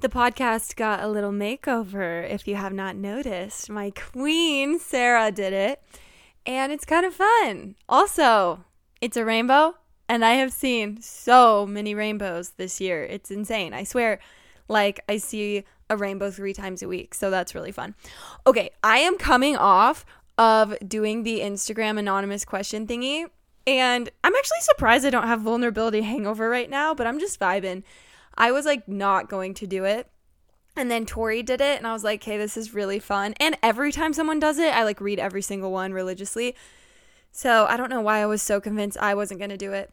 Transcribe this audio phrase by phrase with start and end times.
[0.00, 3.68] The podcast got a little makeover, if you have not noticed.
[3.68, 5.82] My queen, Sarah, did it,
[6.46, 7.74] and it's kind of fun.
[7.86, 8.64] Also,
[9.02, 9.74] it's a rainbow,
[10.08, 13.04] and I have seen so many rainbows this year.
[13.04, 13.74] It's insane.
[13.74, 14.20] I swear,
[14.68, 17.94] like, I see a rainbow three times a week, so that's really fun.
[18.46, 20.06] Okay, I am coming off
[20.38, 23.26] of doing the Instagram anonymous question thingy,
[23.66, 27.82] and I'm actually surprised I don't have vulnerability hangover right now, but I'm just vibing.
[28.40, 30.08] I was like not going to do it.
[30.74, 33.34] And then Tori did it, and I was like, hey, this is really fun.
[33.38, 36.56] And every time someone does it, I like read every single one religiously.
[37.32, 39.92] So I don't know why I was so convinced I wasn't going to do it.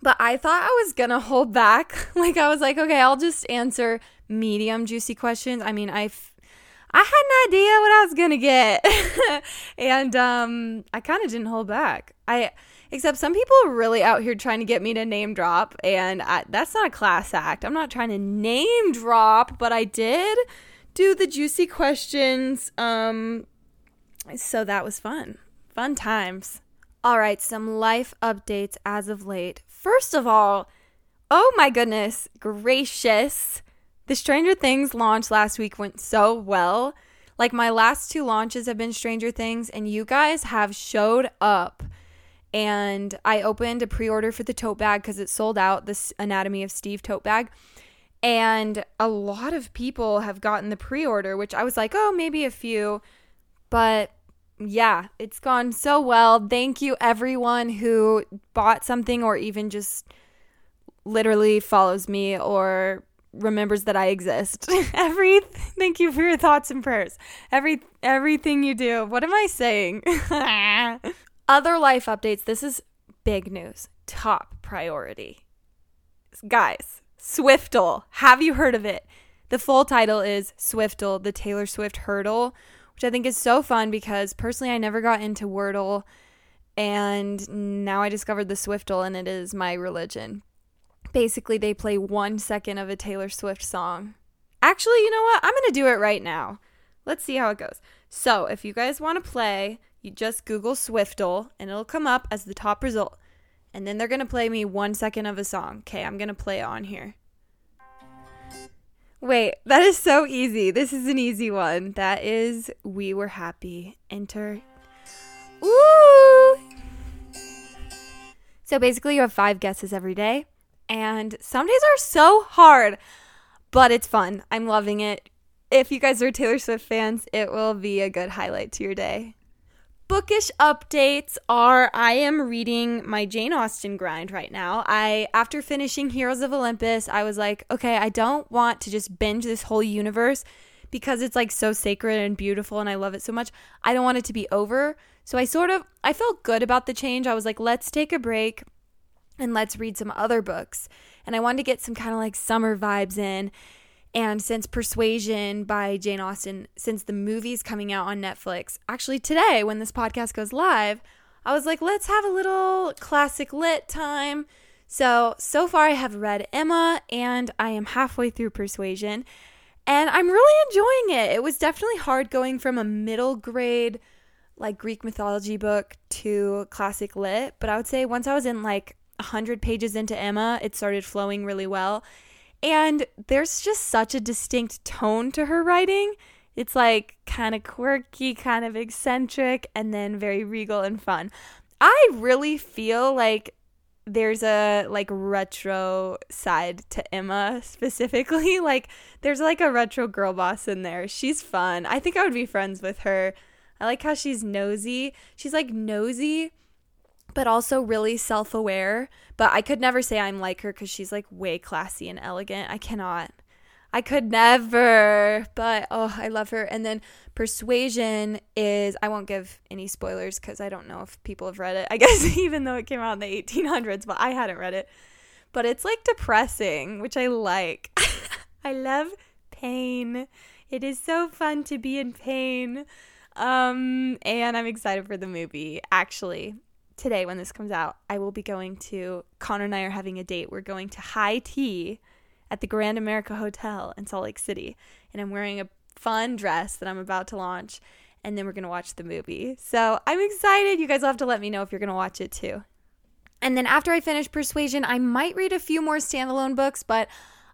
[0.00, 2.08] But I thought I was going to hold back.
[2.16, 5.62] like, I was like, okay, I'll just answer medium juicy questions.
[5.62, 6.08] I mean, I
[6.92, 9.42] I had an idea what I was going to get.
[9.78, 12.14] and um, I kind of didn't hold back.
[12.26, 12.52] I
[12.90, 16.22] Except some people are really out here trying to get me to name drop, and
[16.22, 17.64] I, that's not a class act.
[17.64, 20.38] I'm not trying to name drop, but I did
[20.94, 22.70] do the juicy questions.
[22.78, 23.46] Um,
[24.36, 25.38] so that was fun.
[25.68, 26.60] Fun times.
[27.04, 29.62] All right, some life updates as of late.
[29.66, 30.68] First of all,
[31.30, 33.62] oh my goodness gracious.
[34.06, 36.94] The Stranger Things launch last week went so well.
[37.38, 41.82] Like my last two launches have been Stranger Things, and you guys have showed up
[42.52, 46.12] and I opened a pre order for the tote bag because it sold out, this
[46.18, 47.50] Anatomy of Steve tote bag.
[48.22, 52.12] And a lot of people have gotten the pre order, which I was like, oh,
[52.16, 53.02] maybe a few.
[53.70, 54.10] But
[54.58, 56.46] yeah, it's gone so well.
[56.46, 58.24] Thank you, everyone who
[58.54, 60.06] bought something or even just
[61.04, 64.68] literally follows me or remembers that I exist.
[64.94, 67.18] Every thank you for your thoughts and prayers.
[67.52, 69.04] Every everything you do.
[69.04, 70.02] What am I saying?
[71.48, 72.44] Other life updates.
[72.44, 72.82] This is
[73.24, 73.88] big news.
[74.06, 75.38] Top priority.
[76.48, 78.02] Guys, Swiftle.
[78.10, 79.06] Have you heard of it?
[79.48, 82.52] The full title is Swiftle, the Taylor Swift Heardle,
[82.94, 86.02] which I think is so fun because personally I never got into Wordle
[86.76, 87.48] and
[87.84, 90.42] now I discovered the Swiftle and it is my religion.
[91.12, 94.14] Basically, they play one second of a Taylor Swift song.
[94.60, 95.44] Actually, you know what?
[95.44, 96.58] I'm going to do it right now.
[97.06, 97.80] Let's see how it goes.
[98.10, 102.28] So, if you guys want to play, you just Google Swiftle and it'll come up
[102.30, 103.18] as the top result.
[103.74, 105.78] And then they're going to play me one second of a song.
[105.80, 107.14] Okay, I'm going to play on here.
[109.20, 110.70] Wait, that is so easy.
[110.70, 111.92] This is an easy one.
[111.92, 113.98] That is We Were Happy.
[114.08, 114.60] Enter.
[115.64, 116.56] Ooh!
[118.64, 120.46] So basically, you have five guesses every day.
[120.88, 122.98] And some days are so hard,
[123.72, 124.42] but it's fun.
[124.50, 125.28] I'm loving it.
[125.70, 128.94] If you guys are Taylor Swift fans, it will be a good highlight to your
[128.94, 129.34] day
[130.08, 134.84] bookish updates are I am reading my Jane Austen grind right now.
[134.86, 139.18] I after finishing Heroes of Olympus, I was like, okay, I don't want to just
[139.18, 140.44] binge this whole universe
[140.90, 143.50] because it's like so sacred and beautiful and I love it so much.
[143.82, 144.96] I don't want it to be over.
[145.24, 147.26] So I sort of I felt good about the change.
[147.26, 148.62] I was like, let's take a break
[149.38, 150.88] and let's read some other books.
[151.26, 153.50] And I wanted to get some kind of like summer vibes in.
[154.16, 159.62] And since Persuasion by Jane Austen, since the movie's coming out on Netflix, actually today
[159.62, 161.02] when this podcast goes live,
[161.44, 164.46] I was like, let's have a little classic lit time.
[164.88, 169.26] So, so far I have read Emma and I am halfway through Persuasion
[169.86, 171.32] and I'm really enjoying it.
[171.32, 174.00] It was definitely hard going from a middle grade
[174.56, 178.62] like Greek mythology book to classic lit, but I would say once I was in
[178.62, 182.02] like 100 pages into Emma, it started flowing really well.
[182.62, 186.14] And there's just such a distinct tone to her writing.
[186.54, 191.30] It's like kind of quirky, kind of eccentric, and then very regal and fun.
[191.80, 193.54] I really feel like
[194.06, 198.60] there's a like retro side to Emma specifically.
[198.66, 198.88] Like
[199.20, 201.06] there's like a retro girl boss in there.
[201.06, 201.86] She's fun.
[201.86, 203.34] I think I would be friends with her.
[203.80, 205.12] I like how she's nosy.
[205.36, 206.52] She's like nosy
[207.36, 209.10] but also really self aware.
[209.36, 212.70] But I could never say I'm like her because she's like way classy and elegant.
[212.70, 213.30] I cannot.
[213.92, 216.64] I could never, but oh, I love her.
[216.64, 217.02] And then
[217.34, 221.76] Persuasion is, I won't give any spoilers because I don't know if people have read
[221.76, 221.88] it.
[221.90, 224.88] I guess even though it came out in the 1800s, but I hadn't read it.
[225.52, 227.90] But it's like depressing, which I like.
[228.64, 229.08] I love
[229.50, 230.26] pain.
[230.70, 232.86] It is so fun to be in pain.
[233.36, 235.80] Um, and I'm excited for the movie.
[235.92, 236.54] Actually,
[236.96, 240.18] today when this comes out, I will be going to Connor and I are having
[240.18, 240.50] a date.
[240.50, 242.00] We're going to high tea
[242.50, 244.76] at the Grand America Hotel in Salt Lake City,
[245.12, 247.80] and I'm wearing a fun dress that I'm about to launch,
[248.22, 249.56] and then we're going to watch the movie.
[249.58, 250.78] So, I'm excited.
[250.78, 252.62] You guys will have to let me know if you're going to watch it too.
[253.42, 257.08] And then after I finish Persuasion, I might read a few more standalone books, but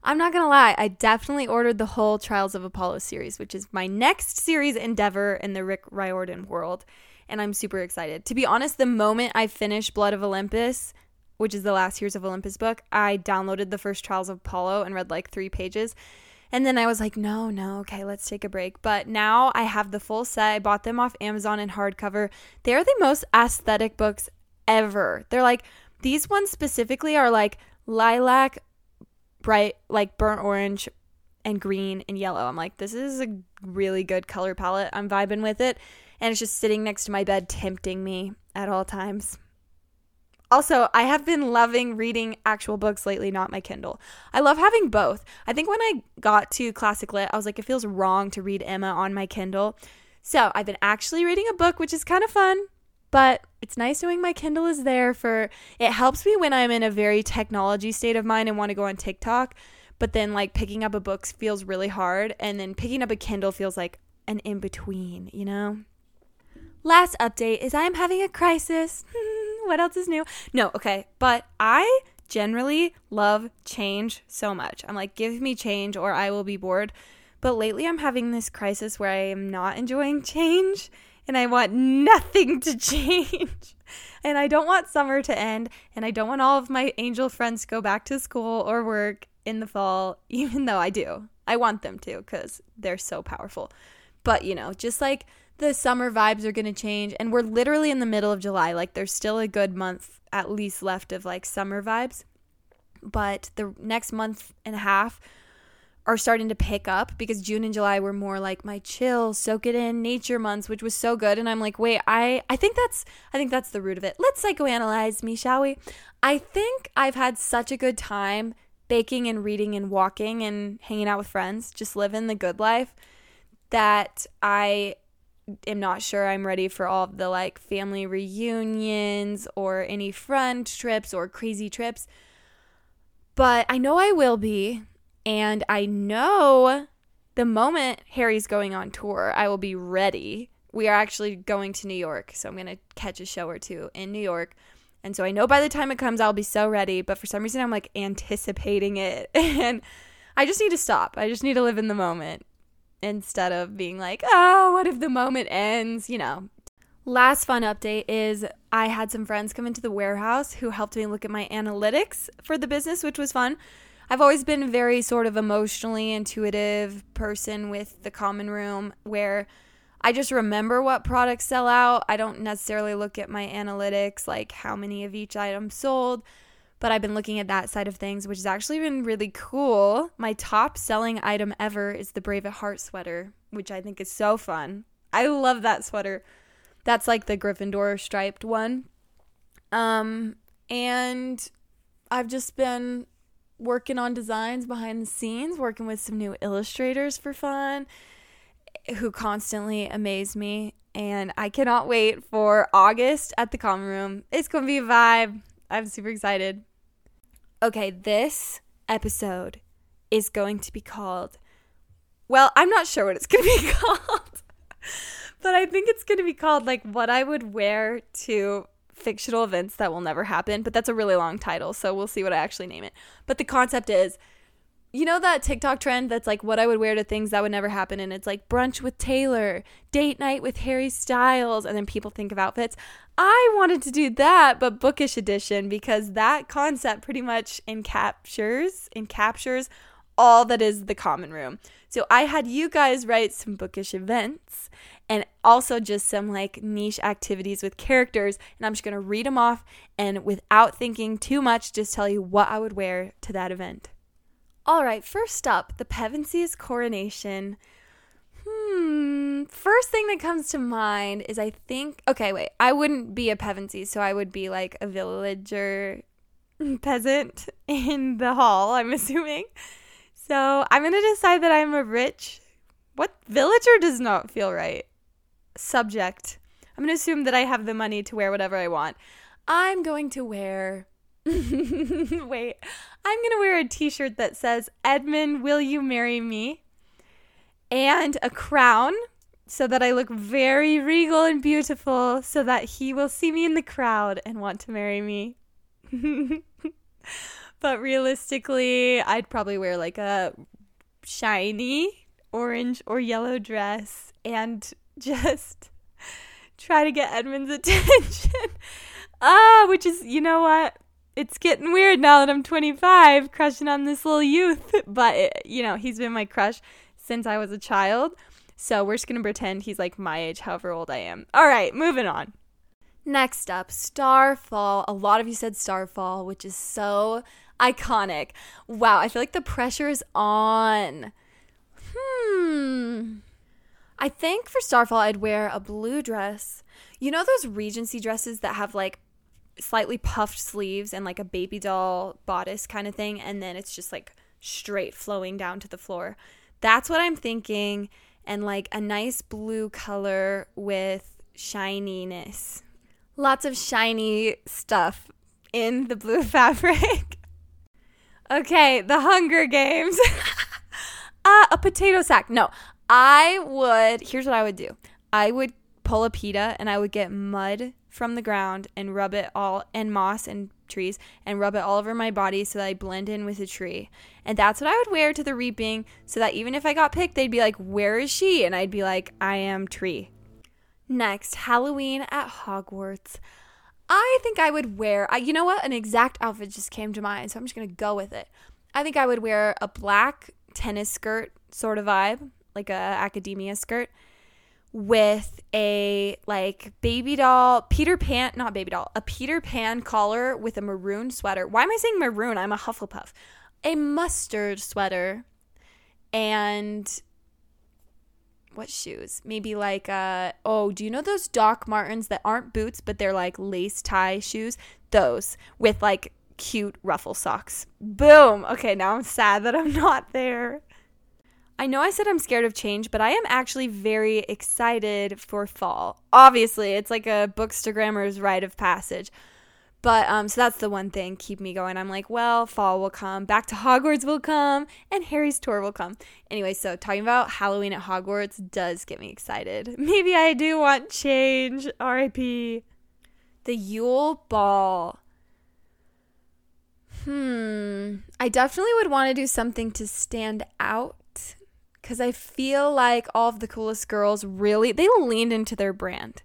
[0.04, 3.68] I'm not gonna lie, I definitely ordered the whole Trials of Apollo series, which is
[3.70, 6.84] my next series endeavor in the Rick Riordan world.
[7.28, 8.24] And I'm super excited.
[8.26, 10.92] To be honest, the moment I finished Blood of Olympus,
[11.36, 14.82] which is the last Heroes of Olympus book, I downloaded the first Trials of Apollo
[14.82, 15.94] and read like three pages.
[16.54, 18.82] And then I was like, no, no, okay, let's take a break.
[18.82, 20.52] But now I have the full set.
[20.52, 22.28] I bought them off Amazon in hardcover.
[22.62, 24.28] They're the most aesthetic books
[24.68, 25.25] ever.
[25.30, 25.62] They're like,
[26.02, 28.58] these ones specifically are like lilac,
[29.40, 30.88] bright, like burnt orange,
[31.44, 32.44] and green and yellow.
[32.44, 33.26] I'm like, this is a
[33.62, 34.90] really good color palette.
[34.92, 35.78] I'm vibing with it.
[36.22, 39.38] And it's just sitting next to my bed, tempting me at all times.
[40.52, 44.00] Also, I have been loving reading actual books lately, not my Kindle.
[44.32, 45.24] I love having both.
[45.46, 48.42] I think when I got to Classic Lit, I was like, it feels wrong to
[48.42, 49.76] read Emma on my Kindle.
[50.22, 52.66] So I've been actually reading a book, which is kind of fun,
[53.10, 56.84] but it's nice knowing my Kindle is there for it helps me when I'm in
[56.84, 59.56] a very technology state of mind and want to go on TikTok.
[59.98, 63.16] But then, like, picking up a book feels really hard, and then picking up a
[63.16, 63.98] Kindle feels like
[64.28, 65.78] an in between, you know?
[66.84, 69.05] Last update is I am having a crisis.
[69.64, 70.25] what else is new?
[70.52, 71.06] No, okay.
[71.19, 74.84] But I generally love change so much.
[74.88, 76.93] I'm like, give me change or I will be bored.
[77.40, 80.90] But lately I'm having this crisis where I am not enjoying change
[81.29, 83.76] and I want nothing to change.
[84.25, 87.28] and I don't want summer to end and I don't want all of my angel
[87.28, 91.28] friends to go back to school or work in the fall, even though I do.
[91.46, 93.70] I want them to because they're so powerful.
[94.25, 95.26] But, you know, just like
[95.62, 98.73] the summer vibes are going to change and we're literally in the middle of July.
[98.73, 102.25] Like there's still a good month at least left of like summer vibes.
[103.03, 105.20] But the next month and a half
[106.05, 109.67] are starting to pick up because June and July were more like my chill, soak
[109.67, 111.38] it in nature months, which was so good.
[111.38, 114.17] And I'm like, wait, I I think that's I think that's the root of it.
[114.19, 115.79] Let's psychoanalyze me, shall we?
[116.23, 118.55] I think I've had such a good time
[118.88, 122.94] baking and reading and walking and hanging out with friends, just living the good life
[123.70, 124.97] that I
[125.66, 131.12] am not sure I'm ready for all the like family reunions or any friend trips
[131.12, 132.06] or crazy trips.
[133.34, 134.82] But I know I will be.
[135.24, 136.88] And I know
[137.34, 140.50] the moment Harry's going on tour, I will be ready.
[140.72, 142.32] We are actually going to New York.
[142.34, 144.54] So I'm going to catch a show or two in New York.
[145.04, 147.02] And so I know by the time it comes, I'll be so ready.
[147.02, 149.30] But for some reason, I'm like anticipating it.
[149.34, 149.82] and
[150.36, 151.14] I just need to stop.
[151.16, 152.44] I just need to live in the moment
[153.02, 156.08] instead of being like, oh, what if the moment ends?
[156.08, 156.49] You know.
[157.04, 161.06] Last fun update is I had some friends come into the warehouse who helped me
[161.06, 163.56] look at my analytics for the business, which was fun.
[164.08, 169.49] I've always been a very sort of emotionally intuitive person with the common room where
[170.00, 172.04] I just remember what products sell out.
[172.08, 176.22] I don't necessarily look at my analytics, like how many of each item sold
[176.82, 180.11] but I've been looking at that side of things, which has actually been really cool.
[180.19, 184.11] My top selling item ever is the Brave at Heart sweater, which I think is
[184.11, 184.84] so fun.
[185.12, 186.25] I love that sweater.
[186.82, 188.87] That's like the Gryffindor striped one.
[189.70, 190.34] Um,
[190.69, 191.49] and
[192.11, 193.06] I've just been
[193.61, 197.87] working on designs behind the scenes, working with some new illustrators for fun
[198.96, 200.75] who constantly amaze me.
[200.96, 204.25] And I cannot wait for August at the Common Room.
[204.33, 205.42] It's going to be a vibe.
[205.71, 206.64] I'm super excited.
[207.62, 209.61] Okay, this episode
[210.11, 211.38] is going to be called.
[212.26, 214.42] Well, I'm not sure what it's going to be called,
[215.40, 219.45] but I think it's going to be called like what I would wear to fictional
[219.45, 220.62] events that will never happen.
[220.62, 222.95] But that's a really long title, so we'll see what I actually name it.
[223.26, 224.19] But the concept is
[224.92, 227.52] you know that TikTok trend that's like what I would wear to things that would
[227.52, 231.87] never happen, and it's like brunch with Taylor, date night with Harry Styles, and then
[231.87, 232.76] people think of outfits.
[233.16, 239.68] I wanted to do that, but bookish edition because that concept pretty much encaptures encaptures
[240.18, 241.58] all that is the common room.
[241.88, 244.68] So I had you guys write some bookish events
[245.08, 249.38] and also just some like niche activities with characters, and I'm just gonna read them
[249.38, 249.64] off
[249.96, 253.88] and without thinking too much, just tell you what I would wear to that event.
[254.64, 257.57] All right, first up, the Pevensies coronation.
[258.47, 263.31] Hmm, first thing that comes to mind is I think, okay, wait, I wouldn't be
[263.31, 266.02] a Pevensie, so I would be like a villager
[266.83, 269.45] peasant in the hall, I'm assuming.
[270.14, 272.40] So I'm going to decide that I'm a rich,
[272.95, 274.87] what villager does not feel right?
[275.57, 276.38] Subject.
[276.76, 278.97] I'm going to assume that I have the money to wear whatever I want.
[279.49, 280.87] I'm going to wear
[281.26, 282.57] Wait,
[283.05, 286.62] I'm going to wear a t shirt that says, Edmund, will you marry me?
[287.71, 288.93] And a crown
[289.47, 293.55] so that I look very regal and beautiful so that he will see me in
[293.55, 295.37] the crowd and want to marry me.
[297.61, 300.33] but realistically, I'd probably wear like a
[301.05, 305.71] shiny orange or yellow dress and just
[306.59, 308.33] try to get Edmund's attention.
[309.21, 310.76] ah, which is, you know what?
[311.14, 314.75] It's getting weird now that I'm 25, crushing on this little youth.
[314.87, 316.61] But, it, you know, he's been my crush
[316.97, 318.12] since I was a child.
[318.57, 321.26] So we're just going to pretend he's like my age, however old I am.
[321.35, 322.33] All right, moving on.
[323.04, 324.85] Next up, Starfall.
[324.87, 327.25] A lot of you said Starfall, which is so
[327.59, 328.31] iconic.
[328.69, 331.12] Wow, I feel like the pressure is on.
[331.95, 333.16] Hmm.
[333.99, 336.62] I think for Starfall, I'd wear a blue dress.
[337.00, 338.99] You know those Regency dresses that have like
[339.61, 343.75] slightly puffed sleeves and like a baby doll bodice kind of thing, and then it's
[343.75, 346.16] just like straight flowing down to the floor.
[346.61, 347.88] That's what I'm thinking,
[348.25, 352.62] and like a nice blue color with shininess.
[353.16, 355.09] Lots of shiny stuff
[355.52, 357.18] in the blue fabric.
[358.30, 359.99] okay, the Hunger Games.
[361.25, 362.30] uh, a potato sack.
[362.30, 362.50] No,
[362.88, 364.76] I would, here's what I would do
[365.12, 365.52] I would
[365.85, 369.62] pull a Peeta and I would get mud from the ground and rub it all,
[369.75, 373.11] and moss and trees, and rub it all over my body so that I blend
[373.11, 373.90] in with the tree.
[374.25, 376.92] And that's what I would wear to the reaping so that even if I got
[376.92, 378.44] picked, they'd be like, Where is she?
[378.44, 380.11] And I'd be like, I am tree.
[380.88, 383.18] Next, Halloween at Hogwarts.
[383.90, 385.64] I think I would wear, you know what?
[385.64, 388.28] An exact outfit just came to mind, so I'm just to go with it.
[388.75, 393.54] I think I would wear a black tennis skirt sort of vibe, like a academia
[393.54, 393.90] skirt
[394.73, 400.57] with a like baby doll Peter Pan not baby doll a Peter Pan collar with
[400.57, 401.47] a maroon sweater.
[401.47, 402.38] Why am I saying maroon?
[402.38, 403.12] I'm a Hufflepuff.
[403.64, 405.25] A mustard sweater
[406.12, 407.02] and
[408.55, 409.21] what shoes?
[409.25, 413.12] Maybe like uh oh, do you know those Doc Martens that aren't boots but they're
[413.12, 414.57] like lace tie shoes?
[414.91, 417.67] Those with like cute ruffle socks.
[417.81, 418.45] Boom.
[418.47, 420.62] Okay, now I'm sad that I'm not there.
[421.62, 425.47] I know I said I'm scared of change, but I am actually very excited for
[425.47, 426.02] fall.
[426.12, 429.12] Obviously, it's like a bookstagrammer's rite of passage.
[429.81, 431.76] But um, so that's the one thing keep me going.
[431.76, 435.71] I'm like, well, fall will come, back to Hogwarts will come, and Harry's tour will
[435.71, 435.97] come.
[436.33, 439.73] Anyway, so talking about Halloween at Hogwarts does get me excited.
[439.78, 441.69] Maybe I do want change.
[441.78, 442.64] R.I.P.
[443.45, 444.99] The Yule Ball.
[447.04, 447.99] Hmm.
[448.19, 450.97] I definitely would want to do something to stand out
[451.92, 456.22] because I feel like all of the coolest girls really they leaned into their brand.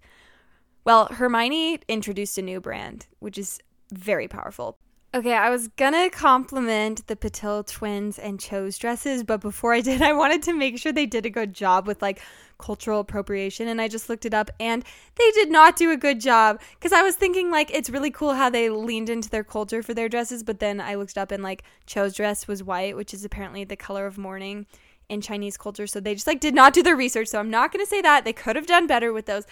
[0.85, 3.59] Well, Hermione introduced a new brand, which is
[3.91, 4.77] very powerful.
[5.13, 10.01] Okay, I was gonna compliment the Patil twins and Cho's dresses, but before I did,
[10.09, 12.21] I wanted to make sure they did a good job with like
[12.57, 13.67] cultural appropriation.
[13.67, 16.93] And I just looked it up and they did not do a good job because
[16.93, 20.07] I was thinking like it's really cool how they leaned into their culture for their
[20.07, 23.65] dresses, but then I looked up and like Cho's dress was white, which is apparently
[23.65, 24.65] the color of mourning
[25.09, 25.87] in Chinese culture.
[25.87, 27.27] So they just like did not do their research.
[27.27, 28.25] So I'm not going to say that.
[28.25, 29.45] They could have done better with those.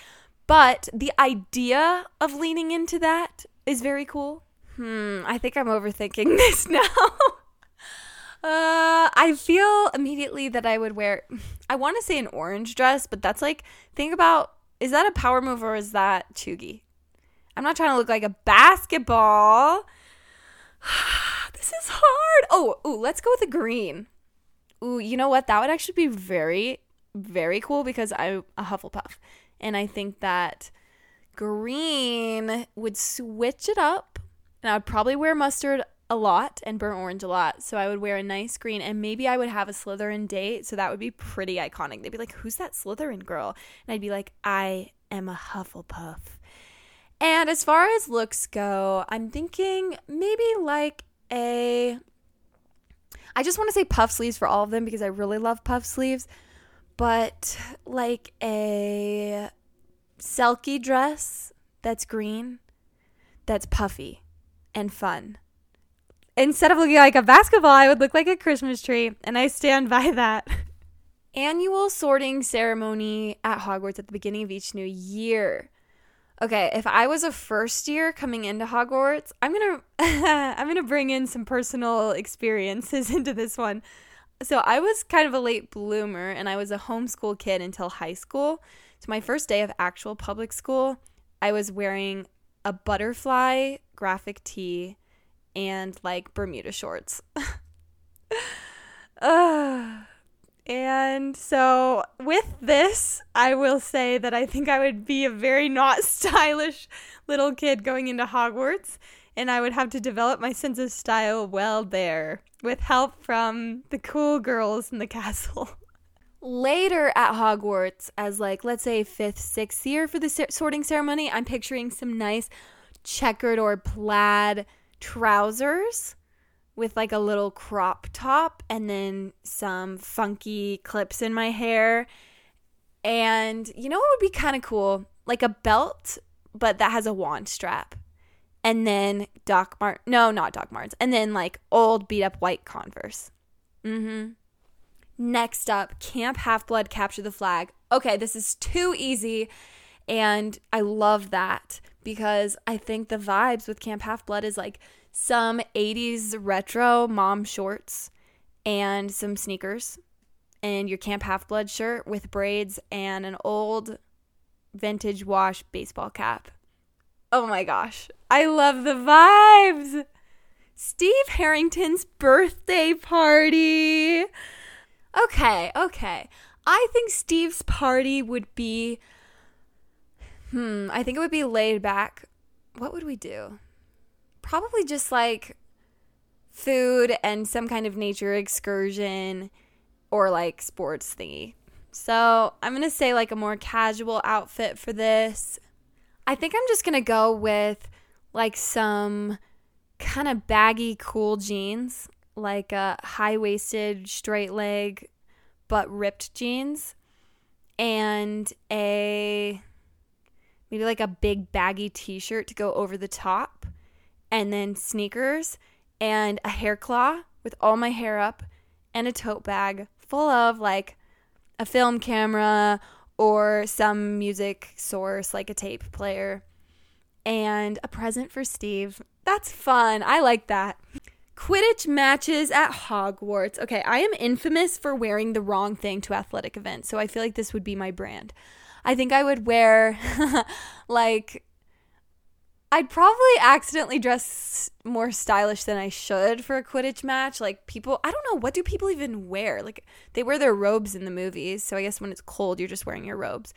[0.48, 4.44] But the idea of leaning into that is very cool.
[4.76, 6.80] Hmm, I think I'm overthinking this now.
[8.44, 11.24] uh, I feel immediately that I would wear,
[11.70, 13.64] I want to say an orange dress, but that's like,
[13.96, 16.82] think about, is that a power move or is that chuggy?
[17.58, 19.86] I'm not trying to look like a basketball.
[21.54, 22.46] this is hard.
[22.52, 24.08] Oh, ooh, let's go with a green.
[24.84, 25.48] Ooh, you know what?
[25.48, 26.80] That would actually be very,
[27.16, 29.18] very cool because I'm a Hufflepuff.
[29.60, 30.70] And I think that
[31.36, 34.20] green would switch it up.
[34.62, 37.64] And I would probably wear mustard a lot and burnt orange a lot.
[37.64, 40.66] So I would wear a nice green and maybe I would have a Slytherin date.
[40.66, 42.04] So that would be pretty iconic.
[42.04, 43.56] They'd be like, Who's that Slytherin girl?
[43.88, 46.20] And I'd be like, I am a Hufflepuff.
[47.20, 51.98] And as far as looks go, I'm thinking maybe like a
[53.36, 55.64] I just want to say puff sleeves for all of them because I really love
[55.64, 56.28] puff sleeves.
[56.98, 59.50] But like a
[60.20, 61.52] Selkie dress
[61.82, 62.60] that's green,
[63.46, 64.22] that's puffy
[64.74, 65.38] and fun.
[66.38, 69.48] Instead of looking like a basketball, I would look like a Christmas tree, and I
[69.48, 70.48] stand by that.
[71.34, 75.70] Annual sorting ceremony at Hogwarts at the beginning of each new year
[76.42, 80.76] okay, if I was a first year coming into Hogwarts, I'm going to I'm going
[80.78, 83.82] to bring in some personal experiences into this one.
[84.44, 87.90] So, I was kind of a late bloomer and I was a homeschool kid until
[87.90, 88.62] high school.
[89.00, 90.98] So, my first day of actual public school,
[91.42, 92.28] I was wearing
[92.66, 94.98] a butterfly graphic tee
[95.56, 97.22] and like Bermuda shorts.
[99.22, 100.02] uh,
[100.68, 105.70] and so, with this, I will say that I think I would be a very
[105.70, 106.88] not stylish
[107.28, 108.98] little kid going into Hogwarts.
[109.38, 113.84] and I would have to develop my sense of style well there with help from
[113.90, 115.70] the cool girls in the castle.
[116.42, 121.46] Later at Hogwarts, as like, let's say fifth, sixth year for the sorting ceremony, I'm
[121.46, 122.50] picturing some nice
[123.04, 124.66] checkered or plaid
[125.00, 126.16] trousers
[126.76, 132.08] with like a little crop top and then some funky clips in my hair.
[133.04, 135.06] And you know what would be kind of cool?
[135.26, 136.18] Like a belt,
[136.54, 137.96] but that has a wand strap.
[138.64, 140.96] And then Doc Mart no, not Doc Martens.
[141.00, 143.32] And then like old beat up white Converse.
[143.84, 144.32] Mm-hmm.
[145.18, 147.72] Next up, Camp Half Blood Capture the Flag.
[147.92, 149.50] Okay, this is too easy.
[150.08, 154.80] And I love that because I think the vibes with Camp Half Blood is like
[155.18, 158.12] some 80s retro mom shorts
[158.66, 159.98] and some sneakers
[160.62, 163.98] and your Camp Half Blood shirt with braids and an old
[164.74, 166.52] vintage wash baseball cap.
[167.32, 168.10] Oh my gosh.
[168.30, 170.06] I love the vibes.
[170.76, 174.26] Steve Harrington's birthday party.
[175.24, 176.28] Okay, okay.
[176.68, 179.00] I think Steve's party would be
[180.52, 182.26] hmm, I think it would be laid back.
[182.78, 183.60] What would we do?
[184.46, 185.58] Probably just like
[186.52, 189.50] food and some kind of nature excursion
[190.12, 191.56] or like sports thingy.
[191.92, 195.60] So I'm going to say like a more casual outfit for this.
[196.28, 197.90] I think I'm just going to go with
[198.34, 199.40] like some
[199.98, 205.10] kind of baggy, cool jeans, like a high waisted, straight leg,
[205.68, 206.94] but ripped jeans,
[207.80, 209.60] and a
[210.70, 213.66] maybe like a big baggy t shirt to go over the top
[214.32, 215.58] and then sneakers
[216.00, 218.44] and a hair claw with all my hair up
[218.94, 220.98] and a tote bag full of like
[221.60, 222.80] a film camera
[223.18, 226.44] or some music source like a tape player
[227.26, 229.02] and a present for Steve.
[229.24, 230.04] That's fun.
[230.06, 230.78] I like that.
[231.36, 233.60] Quidditch matches at Hogwarts.
[233.60, 237.22] Okay, I am infamous for wearing the wrong thing to athletic events, so I feel
[237.22, 238.34] like this would be my brand.
[238.86, 239.98] I think I would wear
[240.88, 241.44] like
[242.76, 247.40] I'd probably accidentally dress more stylish than I should for a Quidditch match.
[247.40, 249.64] Like people, I don't know what do people even wear?
[249.64, 252.68] Like they wear their robes in the movies, so I guess when it's cold, you're
[252.68, 253.54] just wearing your robes.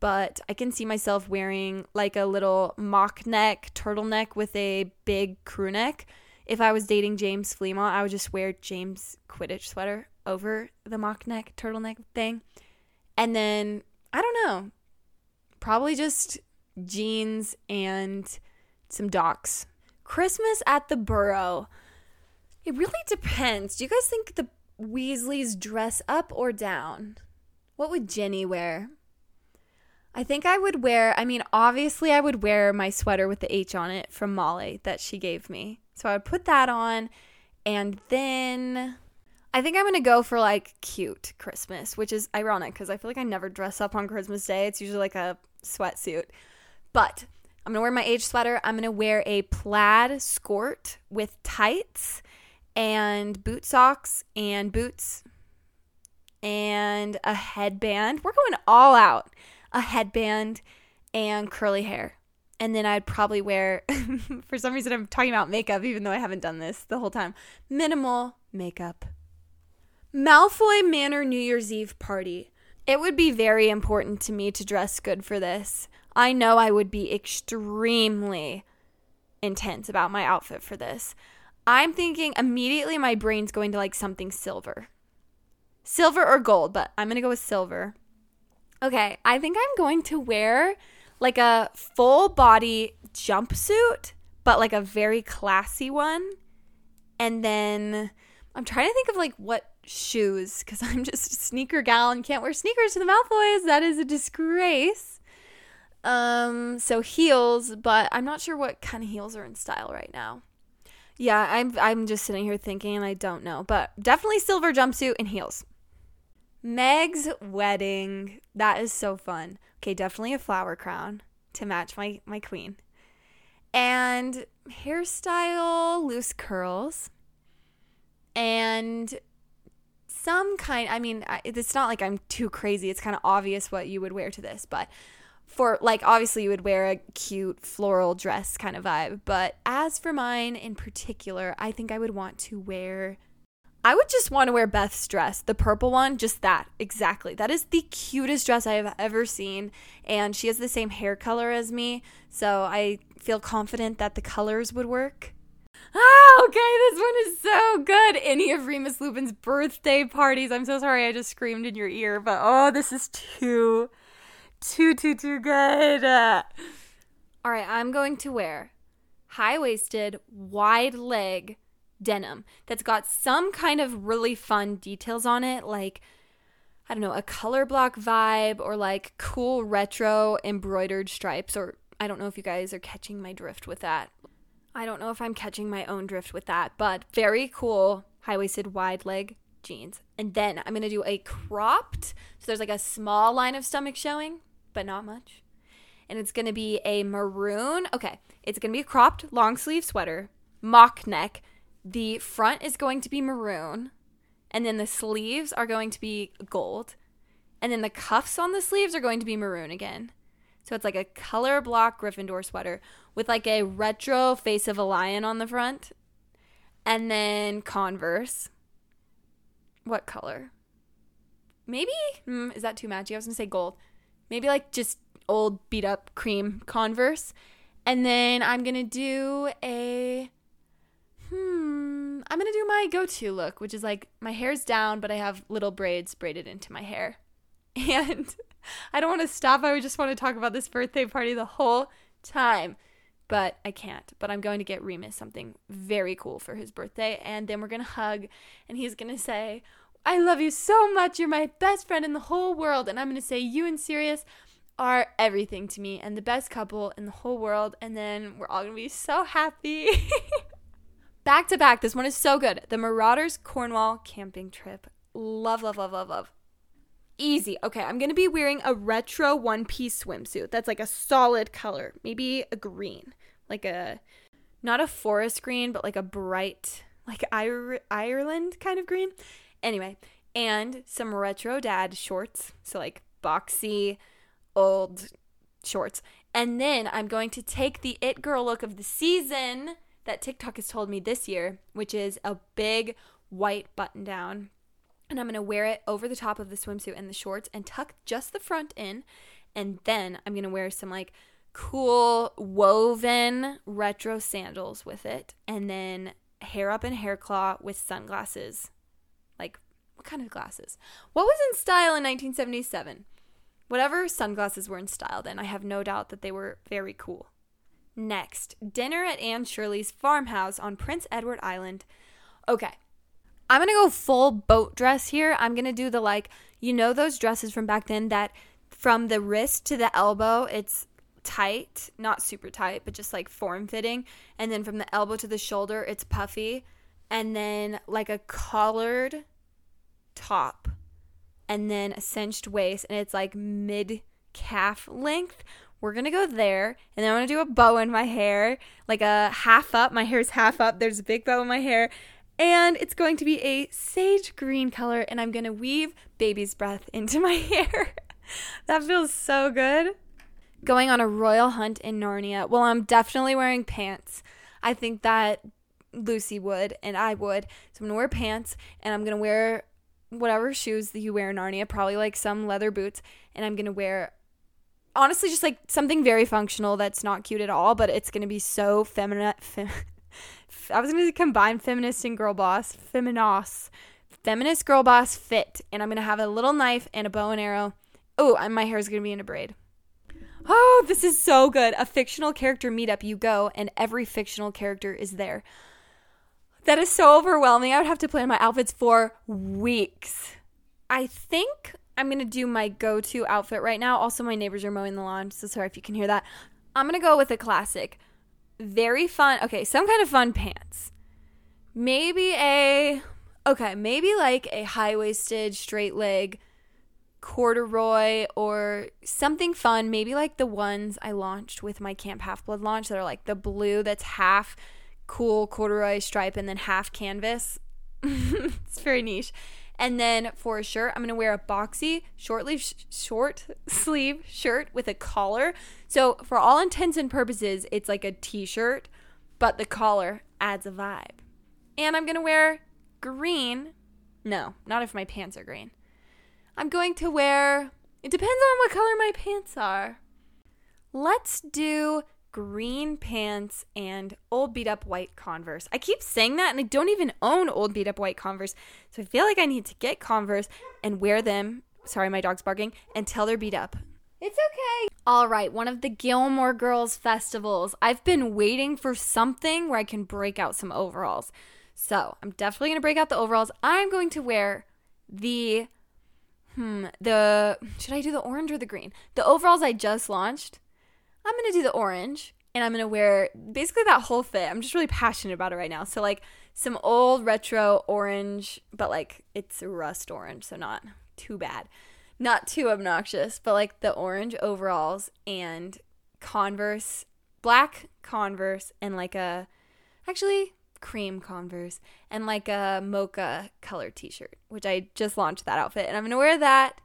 [0.00, 5.44] But I can see myself wearing like a little mock neck turtleneck with a big
[5.44, 6.06] crew neck.
[6.46, 10.96] If I was dating James Fleamont, I would just wear James Quidditch sweater over the
[10.96, 12.40] mock neck turtleneck thing.
[13.14, 14.70] And then I don't know,
[15.60, 16.38] probably just
[16.86, 18.38] jeans, and
[18.88, 19.66] some docs.
[20.04, 21.68] Christmas at the Burrow.
[22.64, 23.76] It really depends.
[23.76, 24.48] Do you guys think the
[24.80, 27.16] Weasleys dress up or down?
[27.76, 28.90] What would Ginny wear?
[30.14, 33.54] I think I would wear, I mean, obviously, I would wear my sweater with the
[33.54, 35.80] H on it from Molly that she gave me.
[35.94, 37.10] So I would put that on.
[37.64, 38.96] And then
[39.52, 42.96] I think I'm going to go for like cute Christmas, which is ironic because I
[42.96, 44.66] feel like I never dress up on Christmas Day.
[44.66, 46.24] It's usually like a sweatsuit.
[46.98, 47.26] But
[47.64, 48.60] I'm gonna wear my age sweater.
[48.64, 52.24] I'm gonna wear a plaid skirt with tights
[52.74, 55.22] and boot socks and boots
[56.42, 58.24] and a headband.
[58.24, 59.30] We're going all out.
[59.70, 60.60] A headband
[61.14, 62.14] and curly hair.
[62.58, 63.84] And then I'd probably wear,
[64.48, 67.12] for some reason, I'm talking about makeup, even though I haven't done this the whole
[67.12, 67.32] time.
[67.70, 69.04] Minimal makeup.
[70.12, 72.50] Malfoy Manor New Year's Eve party.
[72.88, 75.86] It would be very important to me to dress good for this.
[76.14, 78.64] I know I would be extremely
[79.42, 81.14] intense about my outfit for this.
[81.66, 84.88] I'm thinking immediately my brain's going to like something silver.
[85.84, 87.94] Silver or gold, but I'm going to go with silver.
[88.82, 90.76] Okay, I think I'm going to wear
[91.20, 94.12] like a full body jumpsuit,
[94.44, 96.30] but like a very classy one.
[97.18, 98.10] And then
[98.54, 102.24] I'm trying to think of like what shoes because I'm just a sneaker gal and
[102.24, 103.66] can't wear sneakers to the Malfoys.
[103.66, 105.17] That is a disgrace.
[106.04, 110.10] Um, so heels, but I'm not sure what kind of heels are in style right
[110.12, 110.42] now.
[111.16, 115.14] Yeah, I'm I'm just sitting here thinking and I don't know, but definitely silver jumpsuit
[115.18, 115.64] and heels.
[116.62, 118.40] Meg's wedding.
[118.54, 119.58] That is so fun.
[119.78, 121.22] Okay, definitely a flower crown
[121.54, 122.76] to match my my queen.
[123.74, 124.46] And
[124.84, 127.10] hairstyle, loose curls.
[128.36, 129.18] And
[130.06, 132.90] some kind I mean, it's not like I'm too crazy.
[132.90, 134.88] It's kind of obvious what you would wear to this, but
[135.48, 139.98] for like obviously you would wear a cute floral dress kind of vibe, but as
[139.98, 143.18] for mine in particular, I think I would want to wear
[143.84, 146.66] I would just want to wear Beth's dress, the purple one, just that.
[146.78, 147.34] Exactly.
[147.34, 149.70] That is the cutest dress I have ever seen.
[150.04, 152.02] And she has the same hair color as me.
[152.28, 155.32] So I feel confident that the colors would work.
[155.94, 156.58] Ah, okay,
[156.90, 158.18] this one is so good.
[158.22, 160.50] Any of Remus Lupin's birthday parties.
[160.52, 163.88] I'm so sorry I just screamed in your ear, but oh, this is too,
[164.60, 166.04] too, too, too good.
[166.04, 168.72] All right, I'm going to wear
[169.28, 171.56] high waisted, wide leg
[172.02, 176.00] denim that's got some kind of really fun details on it, like,
[176.88, 181.56] I don't know, a color block vibe or like cool retro embroidered stripes.
[181.56, 184.10] Or I don't know if you guys are catching my drift with that.
[184.74, 188.38] I don't know if I'm catching my own drift with that, but very cool high
[188.38, 190.00] waisted wide leg jeans.
[190.16, 193.96] And then I'm gonna do a cropped, so there's like a small line of stomach
[193.96, 194.40] showing,
[194.78, 195.42] but not much.
[196.08, 200.30] And it's gonna be a maroon, okay, it's gonna be a cropped long sleeve sweater,
[200.62, 201.42] mock neck.
[201.84, 203.90] The front is going to be maroon,
[204.52, 206.94] and then the sleeves are going to be gold.
[207.60, 210.12] And then the cuffs on the sleeves are going to be maroon again.
[210.62, 212.80] So it's like a color block Gryffindor sweater
[213.16, 215.90] with like a retro face of a lion on the front.
[216.86, 218.48] And then Converse.
[219.82, 220.52] What color?
[221.66, 221.90] Maybe?
[222.28, 223.14] Mm, is that too matchy?
[223.14, 223.74] I was going to say gold.
[224.30, 227.32] Maybe like just old beat up cream Converse.
[227.86, 230.30] And then I'm going to do a.
[231.30, 232.20] Hmm.
[232.30, 235.10] I'm going to do my go to look, which is like my hair's down, but
[235.10, 237.16] I have little braids braided into my hair.
[237.76, 238.34] And
[238.92, 239.62] I don't want to stop.
[239.62, 241.90] I just want to talk about this birthday party the whole
[242.22, 242.76] time.
[243.28, 244.12] But I can't.
[244.18, 247.20] But I'm going to get Remus something very cool for his birthday.
[247.24, 248.26] And then we're going to hug.
[248.68, 249.62] And he's going to say,
[250.04, 251.18] I love you so much.
[251.18, 252.88] You're my best friend in the whole world.
[252.88, 254.24] And I'm going to say, You and Sirius
[254.78, 257.76] are everything to me and the best couple in the whole world.
[257.80, 259.88] And then we're all going to be so happy.
[261.24, 261.80] back to back.
[261.80, 262.62] This one is so good.
[262.68, 264.86] The Marauders Cornwall camping trip.
[265.14, 266.32] Love, love, love, love, love.
[267.18, 267.56] Easy.
[267.64, 271.52] Okay, I'm going to be wearing a retro one piece swimsuit that's like a solid
[271.52, 273.12] color, maybe a green,
[273.50, 273.98] like a
[274.62, 279.10] not a forest green, but like a bright, like Ireland kind of green.
[279.62, 279.96] Anyway,
[280.34, 283.98] and some retro dad shorts, so like boxy,
[284.54, 285.08] old
[285.64, 286.02] shorts.
[286.34, 290.56] And then I'm going to take the it girl look of the season that TikTok
[290.56, 292.94] has told me this year, which is a big
[293.30, 294.50] white button down
[295.10, 297.48] and I'm going to wear it over the top of the swimsuit and the shorts
[297.54, 299.04] and tuck just the front in.
[299.54, 301.12] And then I'm going to wear some like
[301.52, 305.34] cool woven retro sandals with it.
[305.46, 308.70] And then hair up and hair claw with sunglasses.
[309.98, 310.78] What kind of glasses?
[311.12, 313.04] What was in style in 1977?
[313.66, 317.26] Whatever sunglasses were in style then, I have no doubt that they were very cool.
[317.96, 321.84] Next, dinner at Anne Shirley's farmhouse on Prince Edward Island.
[322.48, 322.70] Okay,
[323.50, 325.34] I'm gonna go full boat dress here.
[325.40, 326.30] I'm gonna do the like,
[326.60, 328.30] you know, those dresses from back then that
[328.70, 330.86] from the wrist to the elbow, it's
[331.24, 334.04] tight, not super tight, but just like form fitting.
[334.38, 336.64] And then from the elbow to the shoulder, it's puffy.
[337.10, 339.24] And then like a collared
[340.18, 340.68] top.
[341.48, 342.84] And then a cinched waist.
[342.90, 344.02] And it's like mid
[344.32, 345.44] calf length.
[345.80, 346.76] We're gonna go there.
[346.96, 349.92] And then I'm gonna do a bow in my hair, like a half up.
[349.92, 350.78] My hair's half up.
[350.80, 351.90] There's a big bow in my hair
[352.38, 356.88] and it's going to be a sage green color and I'm to weave baby's breath
[356.92, 357.94] into my hair.
[358.66, 359.94] that feels so good.
[360.64, 362.48] Going on a royal hunt in Narnia.
[362.48, 364.22] Well, I'm definitely wearing pants.
[364.62, 365.40] I think that
[365.92, 367.46] Lucy would and I would.
[367.72, 369.64] So I'm to wear pants and I'm to wear
[370.10, 373.02] whatever shoes that you wear in Narnia, probably like some leather boots
[373.34, 374.12] and I'm to wear
[374.96, 378.38] honestly just like something very functional that's not cute at all, but it's to be
[378.38, 379.68] so feminine fem-
[380.70, 383.70] I was to combine feminist and girl boss, feminos,
[384.22, 387.40] feminist girl boss fit, and I'm to have a little knife and a bow and
[387.40, 387.74] arrow.
[388.16, 389.54] Oh, and my hair is to be in a braid.
[390.46, 391.74] Oh, this is so good.
[391.78, 395.42] A fictional character meetup, you go, and every fictional character is there.
[396.68, 397.72] That is so overwhelming.
[397.72, 400.36] I would have to plan my outfits for weeks.
[400.90, 403.96] I think I'm going to do my go to outfit right now.
[403.96, 406.24] Also, my neighbors are mowing the lawn, so sorry if you can hear that.
[406.76, 407.98] I'm going to go with a classic
[408.60, 409.38] very fun.
[409.42, 410.92] Okay, some kind of fun pants.
[411.74, 413.00] Maybe a
[413.46, 416.38] okay, maybe like a high-waisted straight leg
[417.22, 422.60] corduroy or something fun, maybe like the ones I launched with my Camp Half Blood
[422.60, 424.54] launch that are like the blue that's half
[425.08, 427.58] cool corduroy stripe and then half canvas.
[428.04, 429.32] it's very niche.
[429.80, 434.22] And then for a shirt, I'm going to wear a boxy short sleeve short sleeve
[434.26, 435.54] shirt with a collar.
[435.88, 438.88] So for all intents and purposes, it's like a t-shirt,
[439.38, 441.20] but the collar adds a vibe.
[441.76, 442.60] And I'm going to wear
[443.00, 443.72] green
[444.24, 445.70] No, not if my pants are green.
[446.56, 447.70] I'm going to wear,
[448.02, 450.00] it depends on what color my pants are.
[450.92, 455.68] Let's do green pants and old beat up white Converse.
[455.72, 458.54] I keep saying that and I don't even own old beat up white Converse.
[458.90, 460.48] So I feel like I need to get Converse
[460.82, 461.62] and wear them.
[461.84, 463.76] Sorry, my dog's barking until they're beat up.
[464.20, 464.94] It's okay.
[465.06, 467.74] All right, one of the Gilmore Girls festivals.
[467.80, 471.32] I've been waiting for something where I can break out some overalls.
[471.74, 473.52] So I'm definitely going to break out the overalls.
[473.62, 474.66] I'm going to wear
[475.08, 475.68] the,
[476.56, 478.92] hmm, the, should I do the orange or the green?
[479.14, 480.58] The overalls I just launched.
[481.28, 484.50] I'm going to do the orange and I'm going to wear basically that whole fit.
[484.50, 485.84] I'm just really passionate about it right now.
[485.84, 486.22] So, like,
[486.54, 490.82] some old retro orange, but like it's rust orange, so not
[491.16, 491.68] too bad
[492.18, 495.78] not too obnoxious, but like the orange overalls and
[496.20, 497.04] Converse,
[497.42, 499.46] black Converse, and like a
[500.08, 505.58] actually cream Converse and like a mocha color t shirt, which I just launched that
[505.58, 505.86] outfit.
[505.86, 506.80] And I'm gonna wear that.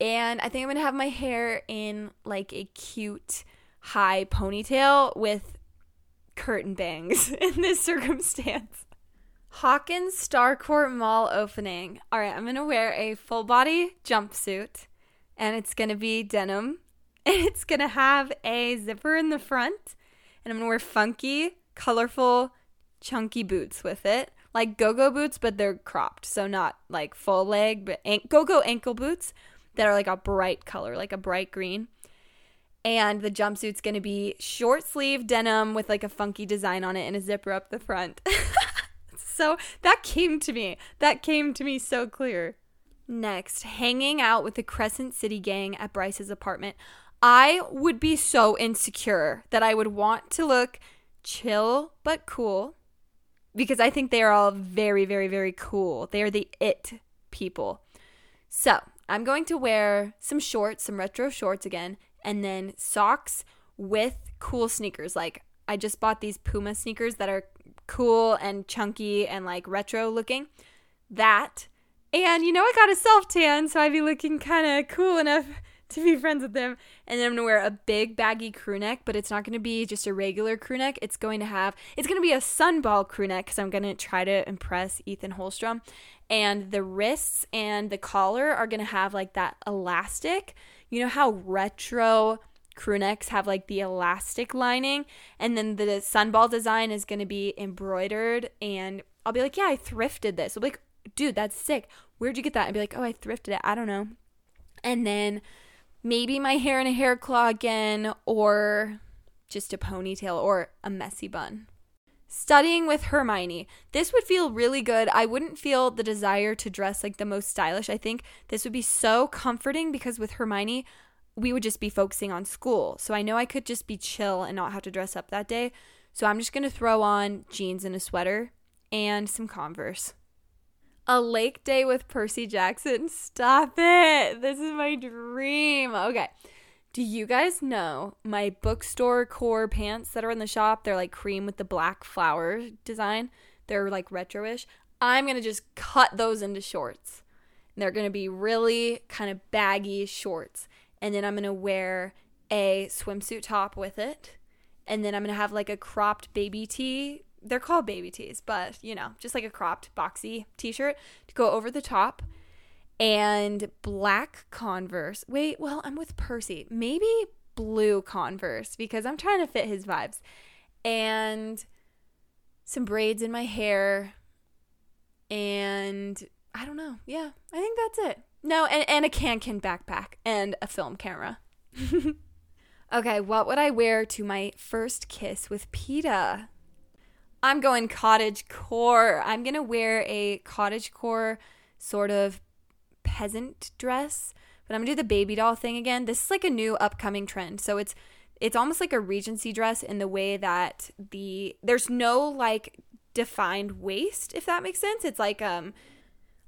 [0.00, 3.44] And I think I'm gonna have my hair in like a cute
[3.80, 5.58] high ponytail with
[6.36, 8.86] curtain bangs in this circumstance.
[9.48, 12.00] Hawkins Starcourt Mall opening.
[12.12, 14.86] All right, I'm going to wear a full body jumpsuit
[15.36, 16.78] and it's going to be denim
[17.26, 19.96] and it's going to have a zipper in the front
[20.44, 22.52] and I'm going to wear funky, colorful,
[23.00, 24.30] chunky boots with it.
[24.54, 28.94] Like go-go boots, but they're cropped, so not like full leg, but an- go-go ankle
[28.94, 29.34] boots
[29.74, 31.88] that are like a bright color, like a bright green.
[32.84, 36.96] And the jumpsuit's going to be short sleeve denim with like a funky design on
[36.96, 38.20] it and a zipper up the front.
[39.16, 40.78] so that came to me.
[40.98, 42.56] That came to me so clear.
[43.06, 46.76] Next, hanging out with the Crescent City gang at Bryce's apartment.
[47.22, 50.78] I would be so insecure that I would want to look
[51.24, 52.76] chill but cool
[53.56, 56.06] because I think they are all very, very, very cool.
[56.06, 57.80] They are the it people.
[58.48, 61.96] So I'm going to wear some shorts, some retro shorts again,
[62.28, 63.42] and then socks
[63.78, 65.16] with cool sneakers.
[65.16, 67.44] Like I just bought these Puma sneakers that are
[67.86, 70.48] cool and chunky and like retro looking.
[71.10, 71.68] That.
[72.12, 75.16] And you know, I got a self tan, so I'd be looking kind of cool
[75.16, 75.46] enough
[75.88, 76.76] to be friends with them.
[77.06, 79.86] And then I'm gonna wear a big baggy crew neck, but it's not gonna be
[79.86, 80.98] just a regular crew neck.
[81.00, 84.24] It's going to have, it's gonna be a sunball crew neck because I'm gonna try
[84.24, 85.80] to impress Ithan Holstrom.
[86.28, 90.54] And the wrists and the collar are gonna have like that elastic.
[90.90, 92.38] You know how retro
[92.74, 95.04] crew necks have like the elastic lining
[95.38, 99.68] and then the sunball design is going to be embroidered and I'll be like, "Yeah,
[99.68, 100.80] I thrifted this." I'll be like,
[101.14, 101.88] "Dude, that's sick.
[102.18, 103.60] Where'd you get that?" I'd be like, "Oh, I thrifted it.
[103.64, 104.08] I don't know."
[104.82, 105.42] And then
[106.02, 109.00] maybe my hair in a hair claw again or
[109.48, 111.66] just a ponytail or a messy bun.
[112.30, 113.66] Studying with Hermione.
[113.92, 115.08] This would feel really good.
[115.08, 117.88] I wouldn't feel the desire to dress like the most stylish.
[117.88, 120.84] I think this would be so comforting because with Hermione,
[121.34, 122.98] we would just be focusing on school.
[122.98, 125.48] So I know I could just be chill and not have to dress up that
[125.48, 125.72] day.
[126.12, 128.52] So I'm just going to throw on jeans and a sweater
[128.92, 130.12] and some Converse.
[131.06, 133.08] A lake day with Percy Jackson.
[133.08, 134.42] Stop it.
[134.42, 135.94] This is my dream.
[135.94, 136.28] Okay.
[136.92, 140.84] Do you guys know my bookstore core pants that are in the shop?
[140.84, 143.30] They're like cream with the black flower design.
[143.66, 144.66] They're like retroish.
[145.00, 147.22] I'm going to just cut those into shorts.
[147.74, 150.66] And they're going to be really kind of baggy shorts
[151.00, 152.14] and then I'm going to wear
[152.50, 154.36] a swimsuit top with it.
[154.86, 157.22] And then I'm going to have like a cropped baby tee.
[157.42, 160.96] They're called baby tees, but you know, just like a cropped boxy t shirt
[161.28, 162.22] to go over the top.
[163.00, 165.24] And black Converse.
[165.28, 166.66] Wait, well, I'm with Percy.
[166.68, 167.06] Maybe
[167.54, 170.20] blue Converse because I'm trying to fit his vibes.
[170.84, 171.64] And
[172.64, 174.14] some braids in my hair.
[175.30, 176.22] And
[176.54, 176.96] I don't know.
[177.06, 178.20] Yeah, I think that's it.
[178.42, 181.38] No, and, and a Kånken backpack and a film camera.
[182.92, 186.48] okay, what would I wear to my first kiss with Peeta?
[187.42, 189.22] I'm going cottage core.
[189.24, 191.38] I'm going to wear a cottage core
[191.78, 192.40] sort of
[193.08, 194.34] peasant dress,
[194.66, 196.04] but I'm to do the baby doll thing again.
[196.04, 197.60] This is like a new upcoming trend.
[197.60, 197.94] So it's
[198.40, 202.78] it's almost like a regency dress in the way that the there's no like
[203.14, 205.04] defined waist if that makes sense.
[205.04, 205.72] It's like um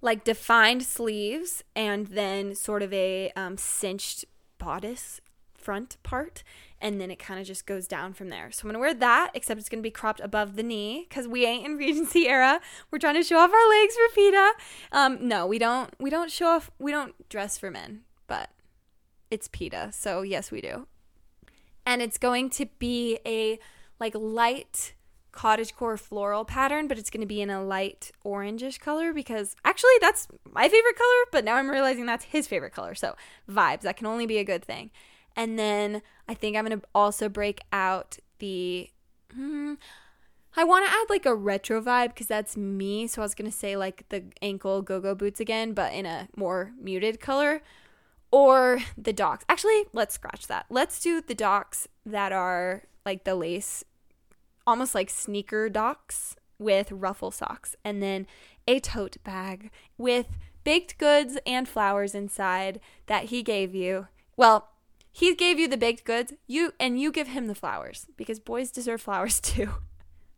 [0.02, 4.24] like defined sleeves and then sort of a um, cinched
[4.58, 5.20] bodice
[5.60, 6.42] front part
[6.80, 8.50] and then it kind of just goes down from there.
[8.50, 11.44] So I'm gonna wear that, except it's gonna be cropped above the knee because we
[11.44, 12.60] ain't in Regency era.
[12.90, 14.50] We're trying to show off our legs for Peeta.
[14.92, 15.94] Um, no, we don't.
[15.98, 16.70] We don't show off.
[16.78, 18.50] We don't dress for men, but
[19.30, 20.86] it's Peeta, so yes, we do.
[21.84, 23.58] And it's going to be a
[23.98, 24.94] like light
[25.32, 29.90] cottagecore floral pattern, but it's going to be in a light orangish color because actually
[30.00, 32.94] that's my favorite color, but now I'm realizing that's his favorite color.
[32.94, 33.14] So,
[33.48, 34.90] vibes, that can only be a good thing.
[35.36, 38.90] And then I think I'm going to also break out the
[39.34, 39.74] hmm,
[40.56, 43.06] I want to add like a retro vibe because that's me.
[43.06, 46.28] So I was going to say like the ankle go-go boots again, but in a
[46.36, 47.62] more muted color
[48.30, 49.44] or the docs.
[49.48, 50.66] Actually, let's scratch that.
[50.68, 53.84] Let's do the docs that are like the lace
[54.66, 58.26] almost like sneaker docs with ruffle socks and then
[58.68, 60.26] a tote bag with
[60.62, 64.08] baked goods and flowers inside that he gave you.
[64.36, 64.69] Well,
[65.12, 68.70] he gave you the baked goods, you and you give him the flowers because boys
[68.70, 69.70] deserve flowers too.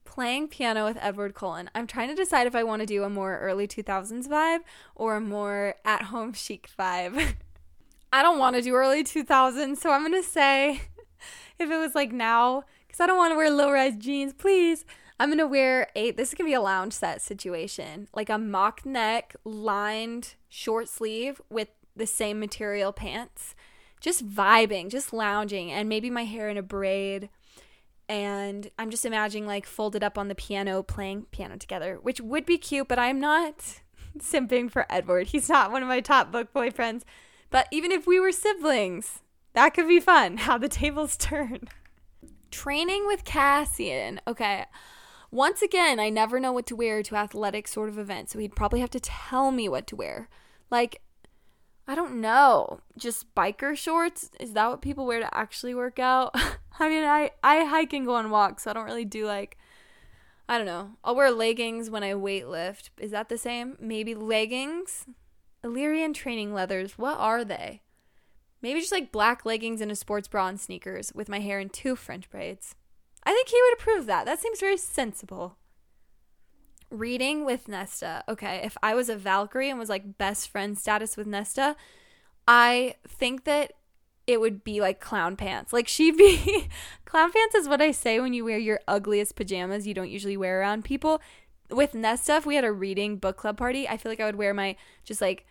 [0.05, 1.71] Playing piano with Edward Cullen.
[1.75, 4.61] I'm trying to decide if I want to do a more early 2000s vibe
[4.95, 7.35] or a more at home chic vibe.
[8.13, 10.83] I don't want to do early 2000s, so I'm going to say
[11.59, 14.85] if it was like now because I don't want to wear low rise jeans, please.
[15.19, 18.09] I'm gonna wear a this is gonna be a lounge set situation.
[18.13, 23.55] Like a mock neck lined short sleeve with the same material pants.
[24.03, 27.31] Just vibing, just lounging, and maybe my hair in a braid.
[28.09, 32.45] And I'm just imagining like folded up on the piano playing piano together, which would
[32.45, 33.81] be cute, but I'm not
[34.19, 35.29] simping for Edward.
[35.29, 37.03] He's not one of my top book boyfriends.
[37.51, 39.21] But even if we were siblings,
[39.53, 40.37] that could be fun.
[40.39, 41.69] How the tables turn.
[42.51, 44.21] Training with Cassian.
[44.27, 44.65] Okay.
[45.31, 48.57] Once again, I never know what to wear to athletic sort of events, so he'd
[48.57, 50.29] probably have to tell me what to wear.
[50.71, 51.01] Like,
[51.87, 52.81] I don't know.
[52.97, 54.31] Just biker shorts?
[54.39, 56.31] Is that what people wear to actually work out?
[56.79, 59.59] I mean, I, I hike and go on walks, so I don't really do like,
[60.49, 60.93] I don't know.
[61.03, 62.91] I'll wear leggings when I weight lift.
[62.99, 63.77] Is that the same?
[63.81, 65.07] Maybe leggings?
[65.65, 66.99] Illyrian training leathers.
[66.99, 67.83] What are they?
[68.61, 71.69] Maybe just like black leggings and a sports bra and sneakers with my hair in
[71.69, 72.77] two French braids.
[73.25, 74.25] I think he would approve that.
[74.25, 75.57] That seems very sensible.
[76.93, 78.23] Reading with Nesta.
[78.29, 81.75] Okay, if I was a Valkyrie and was like best friend status with Nesta,
[82.47, 83.73] I think that
[84.27, 85.73] it would be like clown pants.
[85.73, 86.69] Like she'd be
[87.05, 90.37] clown pants is what I say when you wear your ugliest pajamas you don't usually
[90.37, 91.21] wear around people.
[91.71, 94.37] With Nesta, if we had a reading book club party, I feel like I would
[94.37, 95.47] wear my just like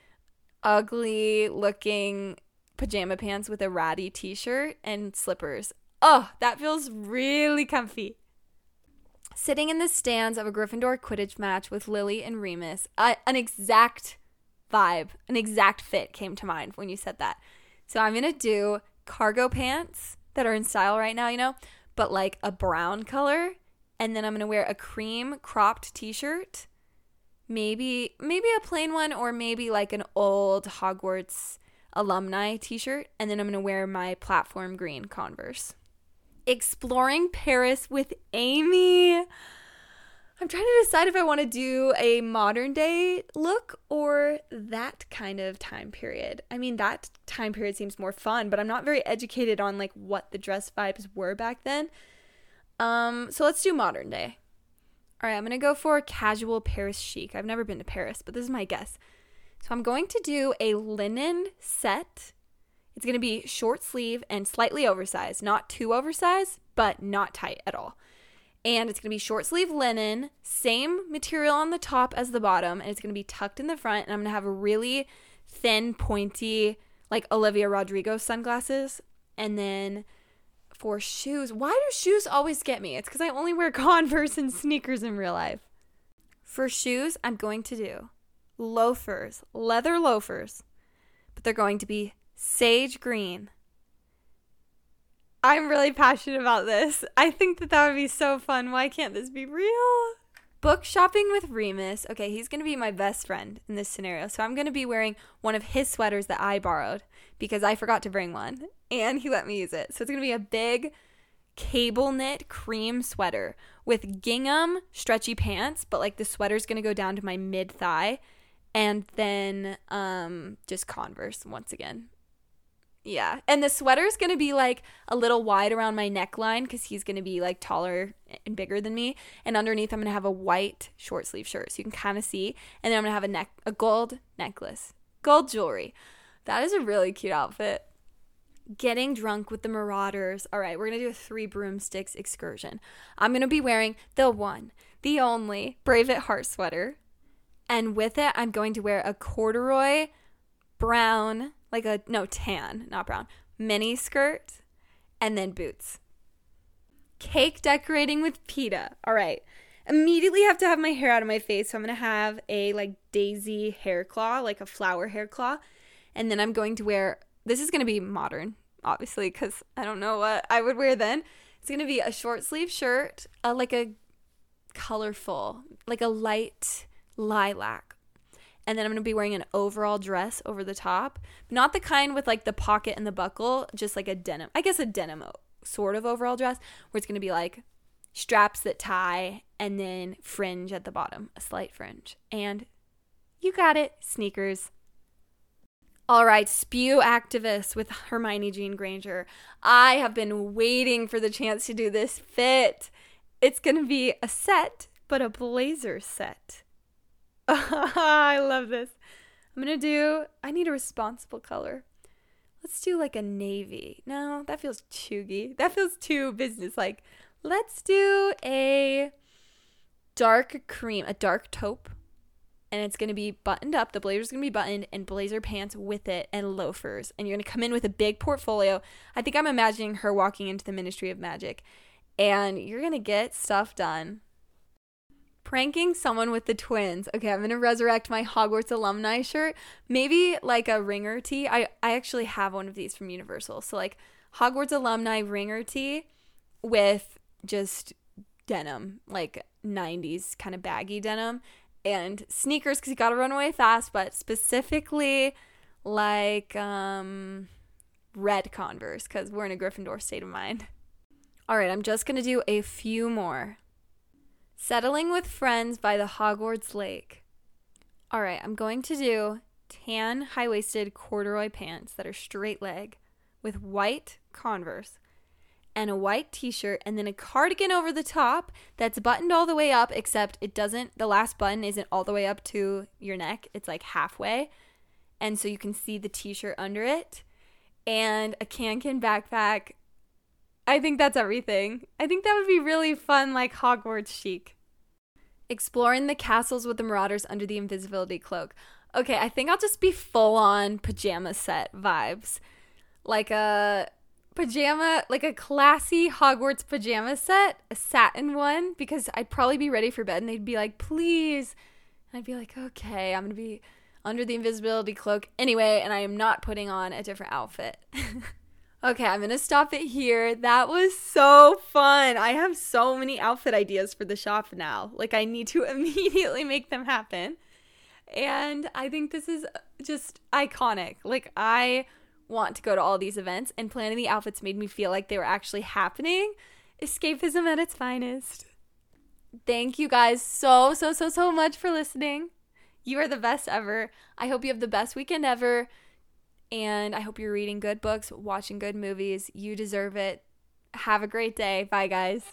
[0.63, 2.37] ugly looking
[2.77, 5.73] pajama pants with a ratty t shirt and slippers.
[6.01, 8.17] Oh, that feels really comfy.
[9.35, 14.17] Sitting in the stands of a Gryffindor Quidditch match with Lily and Remus, an exact
[14.71, 17.37] vibe, an exact fit came to mind when you said that.
[17.87, 21.55] So I'm going to do cargo pants that are in style right now, you know,
[21.95, 23.53] but like a brown color.
[23.99, 26.67] And then I'm going to wear a cream cropped t shirt.
[27.47, 31.57] Maybe, maybe a plain one, or maybe like an old Hogwarts
[31.93, 35.73] alumni t shirt, and then I'm going to wear my platform green Converse.
[36.45, 39.15] Exploring Paris with Amy.
[40.41, 45.05] I'm trying to decide if I want to do a modern day look or that
[45.11, 46.41] kind of time period.
[46.49, 49.91] I mean, that time period seems more fun, but I'm not very educated on like
[49.93, 51.89] what the dress vibes were back then.
[52.79, 54.39] Um, so let's do modern day.
[55.21, 57.35] All right, I'm going to go for casual Paris chic.
[57.35, 58.97] I've never been to Paris, but this is my guess.
[59.61, 62.33] So I'm going to do a linen set.
[62.95, 67.61] It's going to be short sleeve and slightly oversized, not too oversized, but not tight
[67.65, 67.97] at all.
[68.63, 72.39] And it's going to be short sleeve linen, same material on the top as the
[72.39, 74.05] bottom, and it's going to be tucked in the front.
[74.05, 75.07] And I'm going to have a really
[75.47, 76.77] thin, pointy,
[77.09, 79.01] like Olivia Rodrigo sunglasses.
[79.37, 80.05] And then
[80.73, 82.95] for shoes, why do shoes always get me?
[82.95, 85.61] It's because I only wear Converse and sneakers in real life.
[86.43, 88.09] For shoes, I'm going to do
[88.57, 90.63] loafers, leather loafers,
[91.33, 93.51] but they're going to be sage green.
[95.43, 97.05] I'm really passionate about this.
[97.15, 98.71] I think that that would be so fun.
[98.71, 100.15] Why can't this be real?
[100.59, 102.07] Book shopping with Remus.
[102.09, 104.27] Okay, he's going to be my best friend in this scenario.
[104.27, 107.03] So I'm going to be wearing one of his sweaters that I borrowed
[107.37, 109.93] because I forgot to bring one and he let me use it.
[109.93, 110.93] So it's going to be a big
[111.55, 116.93] cable knit cream sweater with gingham stretchy pants, but like the sweater's going to go
[116.93, 118.17] down to my mid thigh
[118.73, 122.09] and then um just Converse once again.
[123.03, 123.39] Yeah.
[123.47, 126.85] And the sweater is going to be like a little wide around my neckline cuz
[126.85, 128.13] he's going to be like taller
[128.45, 131.71] and bigger than me and underneath I'm going to have a white short sleeve shirt
[131.71, 133.71] so you can kind of see and then I'm going to have a neck a
[133.71, 134.93] gold necklace.
[135.23, 135.93] Gold jewelry.
[136.45, 137.85] That is a really cute outfit.
[138.77, 140.47] Getting drunk with the Marauders.
[140.53, 142.79] All right, we're going to do a three broomsticks excursion.
[143.17, 144.71] I'm going to be wearing the one,
[145.01, 146.97] the only Brave at Heart sweater
[147.71, 150.07] and with it, I'm going to wear a corduroy
[150.77, 154.61] brown, like a, no, tan, not brown, mini skirt,
[155.19, 155.99] and then boots.
[157.19, 158.93] cake decorating with Peeta.
[159.05, 159.43] All right.
[159.87, 161.69] Immediately have to have my hair out of my face.
[161.69, 165.57] So I'm going to have a like daisy hair claw, like a flower hair claw.
[166.15, 169.85] And then I'm going to wear this is going to be modern, obviously, because I
[169.85, 171.23] don't know what I would wear then.
[171.59, 173.91] It's going to be a short sleeve shirt, uh, like a
[174.73, 177.95] colorful, like a light lilac.
[178.67, 181.19] And then I'm to be wearing an overall dress over the top.
[181.49, 184.61] Not the kind with like the pocket and the buckle, just like a denim, I
[184.61, 185.23] guess a denim
[185.63, 186.57] sort of overall dress,
[186.91, 187.63] where it's to be like
[188.13, 192.17] straps that tie and then fringe at the bottom, a slight fringe.
[192.31, 192.65] And
[193.39, 194.71] you got it, sneakers.
[196.09, 199.25] All right, spew activist with Hermione Jean Granger.
[199.63, 202.89] I have been waiting for the chance to do this fit.
[203.39, 206.63] It's going to be a set, but a blazer set.
[207.47, 208.89] I love this.
[209.55, 211.83] I'm going to do, I need a responsible color.
[212.63, 214.03] Let's do like a navy.
[214.05, 215.57] No, that feels chuggy.
[215.57, 217.03] That feels too business like.
[217.43, 219.11] Let's do a
[220.15, 221.89] dark cream, a dark taupe
[222.71, 223.91] and it's going to be buttoned up.
[223.91, 227.11] The blazer's going to be buttoned and blazer pants with it and loafers.
[227.17, 228.81] And you're going to come in with a big portfolio.
[229.15, 231.63] I think I'm imagining her walking into the Ministry of Magic
[232.17, 234.21] and you're going to get stuff done.
[235.43, 237.09] Pranking someone with the twins.
[237.13, 239.55] Okay, I'm to resurrect my Hogwarts alumni shirt.
[239.89, 241.47] Maybe like a ringer tee.
[241.47, 243.61] I, I actually have one of these from Universal.
[243.61, 243.97] So, like
[244.35, 246.05] Hogwarts alumni ringer tee
[246.61, 247.93] with just
[248.45, 251.41] denim, like 90s kind of baggy denim
[251.83, 255.35] and sneakers because you got to run away fast, but specifically
[255.83, 257.47] like um,
[258.15, 260.67] red Converse because we're in a Gryffindor state of mind.
[261.49, 263.57] All right, I'm just to do a few more.
[264.63, 267.23] Settling with Friends by the Hogwarts Lake.
[268.11, 272.97] All right, I'm going to do tan high waisted corduroy pants that are straight leg
[273.41, 274.99] with white Converse
[275.75, 279.55] and a white t-shirt and then a cardigan over the top that's buttoned all the
[279.55, 283.17] way up except it doesn't the last button isn't all the way up to your
[283.17, 284.51] neck it's like halfway
[285.19, 287.23] and so you can see the t-shirt under it
[287.87, 289.71] and a Kånken backpack
[290.67, 294.55] i think that's everything i think that would be really fun like hogwarts chic
[295.49, 298.55] exploring the castles with the marauders under the invisibility cloak
[298.95, 302.39] okay i think i'll just be full on pajama set vibes
[303.03, 303.87] like a
[304.35, 309.89] pajama, like a classy Hogwarts pajama set, a satin one, because I'd probably be ready
[309.89, 311.55] for bed and they'd be like, please.
[312.11, 313.61] And I'd be like, okay, I'm to be
[314.03, 317.77] under the invisibility cloak anyway, and I am not putting on a different outfit.
[318.83, 320.35] okay, I'm to stop it here.
[320.35, 322.17] That was so fun.
[322.17, 324.91] I have so many outfit ideas for the shop now.
[324.93, 327.37] Like, I need to immediately make them happen.
[328.15, 329.45] And I think this is
[329.81, 330.97] just iconic.
[331.03, 331.85] Like, I
[332.27, 335.09] want to go to all these events, and planning the outfits made me feel like
[335.09, 336.33] they were actually happening.
[336.81, 338.45] Escapism at its finest.
[339.45, 342.29] Thank you guys so, so, so, so much for listening.
[342.83, 343.91] You are the best ever.
[344.17, 345.69] I hope you have the best weekend ever.
[346.51, 349.31] And I hope you're reading good books, watching good movies.
[349.33, 350.23] You deserve it.
[350.73, 351.67] Have a great day.
[351.69, 352.23] Bye, guys.